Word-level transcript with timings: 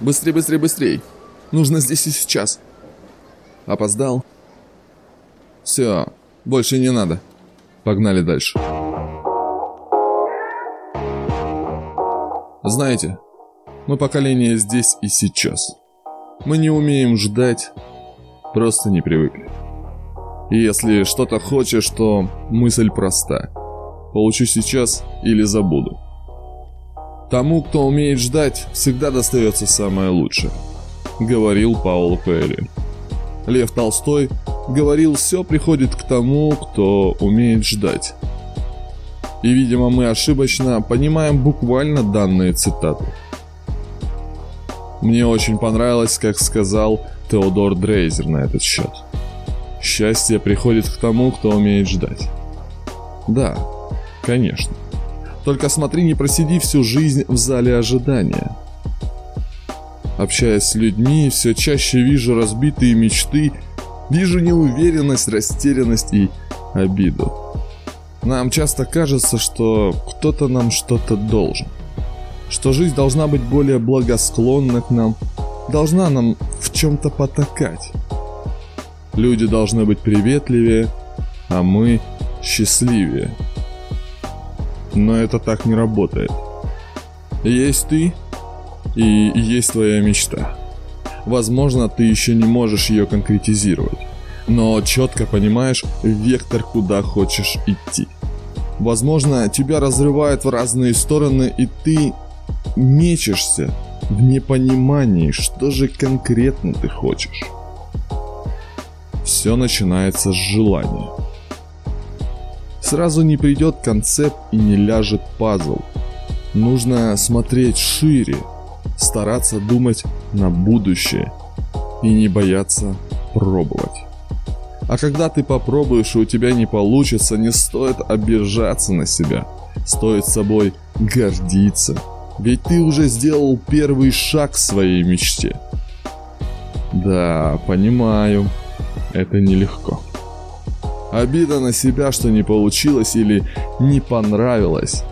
Быстрей, 0.00 0.32
быстрей, 0.32 0.58
быстрей. 0.58 1.00
Нужно 1.52 1.80
здесь 1.80 2.06
и 2.06 2.10
сейчас. 2.10 2.58
Опоздал. 3.66 4.24
Все, 5.62 6.06
больше 6.44 6.78
не 6.78 6.90
надо. 6.90 7.20
Погнали 7.84 8.22
дальше. 8.22 8.58
Знаете, 12.62 13.18
мы 13.86 13.96
поколение 13.96 14.56
здесь 14.56 14.96
и 15.02 15.08
сейчас. 15.08 15.76
Мы 16.44 16.56
не 16.56 16.70
умеем 16.70 17.16
ждать, 17.16 17.72
просто 18.54 18.90
не 18.90 19.02
привыкли. 19.02 19.50
И 20.50 20.58
если 20.58 21.04
что-то 21.04 21.38
хочешь, 21.38 21.88
то 21.90 22.28
мысль 22.50 22.90
проста. 22.90 23.50
Получу 24.12 24.46
сейчас 24.46 25.04
или 25.22 25.42
забуду. 25.42 25.98
Тому, 27.30 27.62
кто 27.62 27.86
умеет 27.86 28.18
ждать, 28.18 28.66
всегда 28.72 29.12
достается 29.12 29.64
самое 29.66 30.10
лучшее, 30.10 30.50
говорил 31.20 31.76
Пауло 31.76 32.16
Коэльо. 32.16 32.66
Лев 33.46 33.70
Толстой 33.70 34.28
говорил, 34.68 35.14
все 35.14 35.44
приходит 35.44 35.94
к 35.94 36.02
тому, 36.02 36.50
кто 36.50 37.16
умеет 37.20 37.64
ждать. 37.64 38.14
И, 39.44 39.52
видимо, 39.52 39.90
мы 39.90 40.08
ошибочно 40.10 40.82
понимаем 40.82 41.42
буквально 41.42 42.02
данные 42.02 42.52
цитаты. 42.52 43.04
Мне 45.00 45.24
очень 45.24 45.56
понравилось, 45.56 46.18
как 46.18 46.36
сказал 46.36 47.00
Теодор 47.30 47.76
Дрейзер 47.76 48.26
на 48.26 48.38
этот 48.38 48.62
счет. 48.62 48.90
Счастье 49.80 50.38
приходит 50.40 50.88
к 50.88 50.96
тому, 50.96 51.30
кто 51.30 51.50
умеет 51.50 51.88
ждать. 51.88 52.28
Да, 53.28 53.56
конечно. 54.22 54.74
Только 55.50 55.68
смотри, 55.68 56.04
не 56.04 56.14
просиди 56.14 56.60
всю 56.60 56.84
жизнь 56.84 57.24
в 57.26 57.36
зале 57.36 57.76
ожидания. 57.76 58.56
Общаясь 60.16 60.62
с 60.62 60.76
людьми, 60.76 61.28
все 61.28 61.54
чаще 61.54 62.00
вижу 62.02 62.36
разбитые 62.36 62.94
мечты, 62.94 63.52
вижу 64.10 64.38
неуверенность, 64.38 65.26
растерянность 65.26 66.14
и 66.14 66.30
обиду. 66.72 67.32
Нам 68.22 68.50
часто 68.50 68.84
кажется, 68.84 69.38
что 69.38 69.92
кто-то 70.10 70.46
нам 70.46 70.70
что-то 70.70 71.16
должен. 71.16 71.66
Что 72.48 72.72
жизнь 72.72 72.94
должна 72.94 73.26
быть 73.26 73.42
более 73.42 73.80
благосклонна 73.80 74.82
к 74.82 74.90
нам, 74.92 75.16
должна 75.68 76.10
нам 76.10 76.36
в 76.60 76.72
чем-то 76.72 77.10
потакать. 77.10 77.90
Люди 79.14 79.48
должны 79.48 79.84
быть 79.84 79.98
приветливее, 79.98 80.86
а 81.48 81.64
мы 81.64 82.00
счастливее. 82.40 83.34
Но 84.94 85.16
это 85.16 85.38
так 85.38 85.66
не 85.66 85.74
работает. 85.74 86.30
Есть 87.44 87.88
ты, 87.88 88.12
и 88.96 89.32
есть 89.34 89.72
твоя 89.72 90.00
мечта. 90.00 90.56
Возможно, 91.26 91.88
ты 91.88 92.04
еще 92.04 92.34
не 92.34 92.44
можешь 92.44 92.90
ее 92.90 93.06
конкретизировать, 93.06 93.98
но 94.46 94.80
четко 94.82 95.26
понимаешь 95.26 95.84
вектор, 96.02 96.62
куда 96.62 97.02
хочешь 97.02 97.56
идти. 97.66 98.08
Возможно, 98.78 99.48
тебя 99.48 99.78
разрывает 99.78 100.44
в 100.44 100.48
разные 100.48 100.94
стороны, 100.94 101.52
и 101.56 101.68
ты 101.84 102.14
мечешься 102.76 103.72
в 104.08 104.22
непонимании, 104.22 105.30
что 105.30 105.70
же 105.70 105.86
конкретно 105.88 106.72
ты 106.72 106.88
хочешь. 106.88 107.42
Все 109.24 109.54
начинается 109.56 110.32
с 110.32 110.36
желания. 110.36 111.10
Сразу 112.90 113.22
не 113.22 113.36
придет 113.36 113.76
концепт 113.84 114.36
и 114.50 114.56
не 114.56 114.74
ляжет 114.74 115.20
пазл. 115.38 115.76
Нужно 116.54 117.16
смотреть 117.16 117.78
шире, 117.78 118.34
стараться 118.96 119.60
думать 119.60 120.02
на 120.32 120.50
будущее 120.50 121.32
и 122.02 122.08
не 122.12 122.26
бояться 122.26 122.96
пробовать. 123.32 123.94
А 124.88 124.98
когда 124.98 125.28
ты 125.28 125.44
попробуешь 125.44 126.16
и 126.16 126.18
у 126.18 126.24
тебя 126.24 126.50
не 126.50 126.66
получится, 126.66 127.36
не 127.36 127.52
стоит 127.52 127.98
обижаться 128.08 128.92
на 128.92 129.06
себя. 129.06 129.46
Стоит 129.86 130.26
собой 130.26 130.74
гордиться. 130.96 131.94
Ведь 132.40 132.64
ты 132.64 132.80
уже 132.80 133.06
сделал 133.06 133.56
первый 133.56 134.10
шаг 134.10 134.54
к 134.54 134.56
своей 134.56 135.04
мечте. 135.04 135.56
Да, 136.92 137.60
понимаю, 137.68 138.48
это 139.12 139.38
нелегко. 139.38 140.00
Обида 141.12 141.60
на 141.60 141.72
себя, 141.72 142.12
что 142.12 142.30
не 142.30 142.42
получилось 142.42 143.16
или 143.16 143.44
не 143.80 144.00
понравилось. 144.00 145.02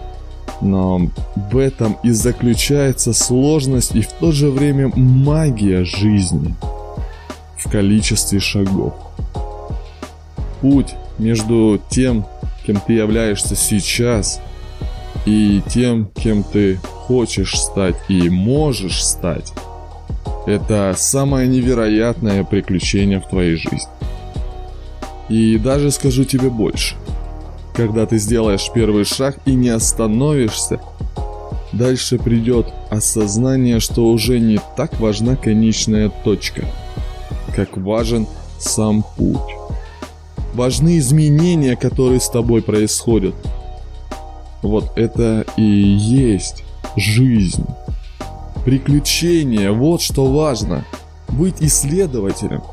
Но 0.61 1.11
в 1.51 1.57
этом 1.57 1.97
и 2.03 2.11
заключается 2.11 3.13
сложность 3.13 3.95
и 3.95 4.03
в 4.03 4.13
то 4.13 4.33
же 4.33 4.51
время 4.51 4.93
магия 4.95 5.85
жизни 5.85 6.55
в 7.57 7.71
количестве 7.71 8.41
шагов. 8.41 8.95
Путь 10.61 10.95
между 11.19 11.81
тем, 11.91 12.27
кем 12.67 12.81
ты 12.81 12.95
являешься 12.95 13.55
сейчас, 13.55 14.41
и 15.27 15.63
тем, 15.69 16.11
кем 16.15 16.43
ты 16.43 16.77
хочешь 16.77 17.59
стать 17.59 17.97
и 18.09 18.29
можешь 18.31 19.05
стать, 19.05 19.53
это 20.47 20.95
самое 20.97 21.47
невероятное 21.47 22.45
приключение 22.45 23.21
в 23.21 23.29
твоей 23.29 23.57
жизни. 23.57 23.89
И 25.29 25.59
даже 25.59 25.91
скажу 25.91 26.25
тебе 26.25 26.51
больше– 26.51 26.95
когда 27.79 28.07
ты 28.07 28.19
сделаешь 28.19 28.73
первый 28.75 29.05
шаг 29.05 29.39
и 29.45 29.55
не 29.55 29.69
остановишься, 29.69 30.81
дальше 31.73 32.19
придет 32.19 32.67
осознание, 32.91 33.79
что 33.79 34.07
уже 34.07 34.41
не 34.41 34.59
так 34.77 34.99
важна 34.99 35.37
конечная 35.37 36.09
точка, 36.09 36.65
как 37.55 37.77
важен 37.77 38.27
сам 38.59 39.05
путь. 39.17 39.55
Важны 40.55 40.99
изменения, 40.99 41.77
которые 41.77 42.19
с 42.19 42.29
тобой 42.29 42.63
происходят. 42.63 43.37
Вот 44.61 44.91
это 44.99 45.47
и 45.57 45.63
есть 45.63 46.65
жизнь. 46.97 47.65
Приключения, 48.65 49.71
вот 49.71 50.03
что 50.03 50.27
важно. 50.27 50.85
Быть 51.29 51.59
исследователем, 51.61 52.65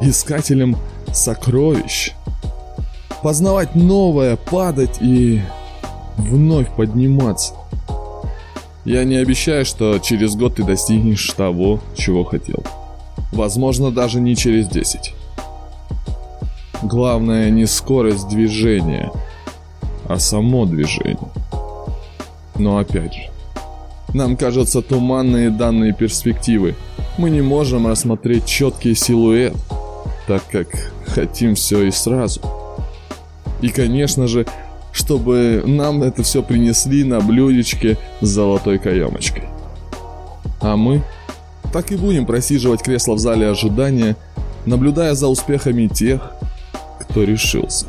искателем 0.00 0.76
сокровищ– 1.12 2.12
познавать 3.22 3.74
новое, 3.74 4.36
падать 4.36 4.98
и 5.00 5.42
вновь 6.16 6.74
подниматься. 6.74 7.54
Я 8.84 9.04
не 9.04 9.16
обещаю, 9.16 9.64
что 9.64 9.98
через 9.98 10.34
год 10.36 10.56
ты 10.56 10.64
достигнешь 10.64 11.30
того, 11.32 11.80
чего 11.96 12.24
хотел. 12.24 12.64
Возможно, 13.32 13.90
даже 13.90 14.20
не 14.20 14.34
через 14.34 14.68
10. 14.68 15.14
Главное 16.82 17.50
не 17.50 17.66
скорость 17.66 18.28
движения, 18.28 19.12
а 20.08 20.18
само 20.18 20.64
движение. 20.64 21.18
Но 22.56 22.78
опять 22.78 23.14
же, 23.14 23.30
нам 24.14 24.36
кажутся 24.36 24.82
туманные 24.82 25.50
данные 25.50 25.92
перспективы. 25.92 26.74
Мы 27.18 27.30
не 27.30 27.42
можем 27.42 27.86
рассмотреть 27.86 28.46
четкий 28.46 28.94
силуэт, 28.94 29.54
так 30.26 30.42
как 30.50 30.92
хотим 31.10 31.54
все 31.54 31.82
и 31.82 31.90
сразу. 31.90 32.40
И, 33.60 33.68
конечно 33.68 34.26
же, 34.26 34.46
чтобы 34.92 35.62
нам 35.66 36.02
это 36.02 36.22
все 36.22 36.42
принесли 36.42 37.04
на 37.04 37.20
блюдечке 37.20 37.98
с 38.20 38.26
золотой 38.26 38.78
каемочкой. 38.78 39.44
А 40.60 40.76
мы 40.76 41.02
так 41.72 41.92
и 41.92 41.96
будем 41.96 42.26
просиживать 42.26 42.82
кресло 42.82 43.14
в 43.14 43.18
зале 43.18 43.48
ожидания, 43.48 44.16
наблюдая 44.66 45.14
за 45.14 45.28
успехами 45.28 45.86
тех, 45.86 46.32
кто 47.00 47.22
решился. 47.22 47.86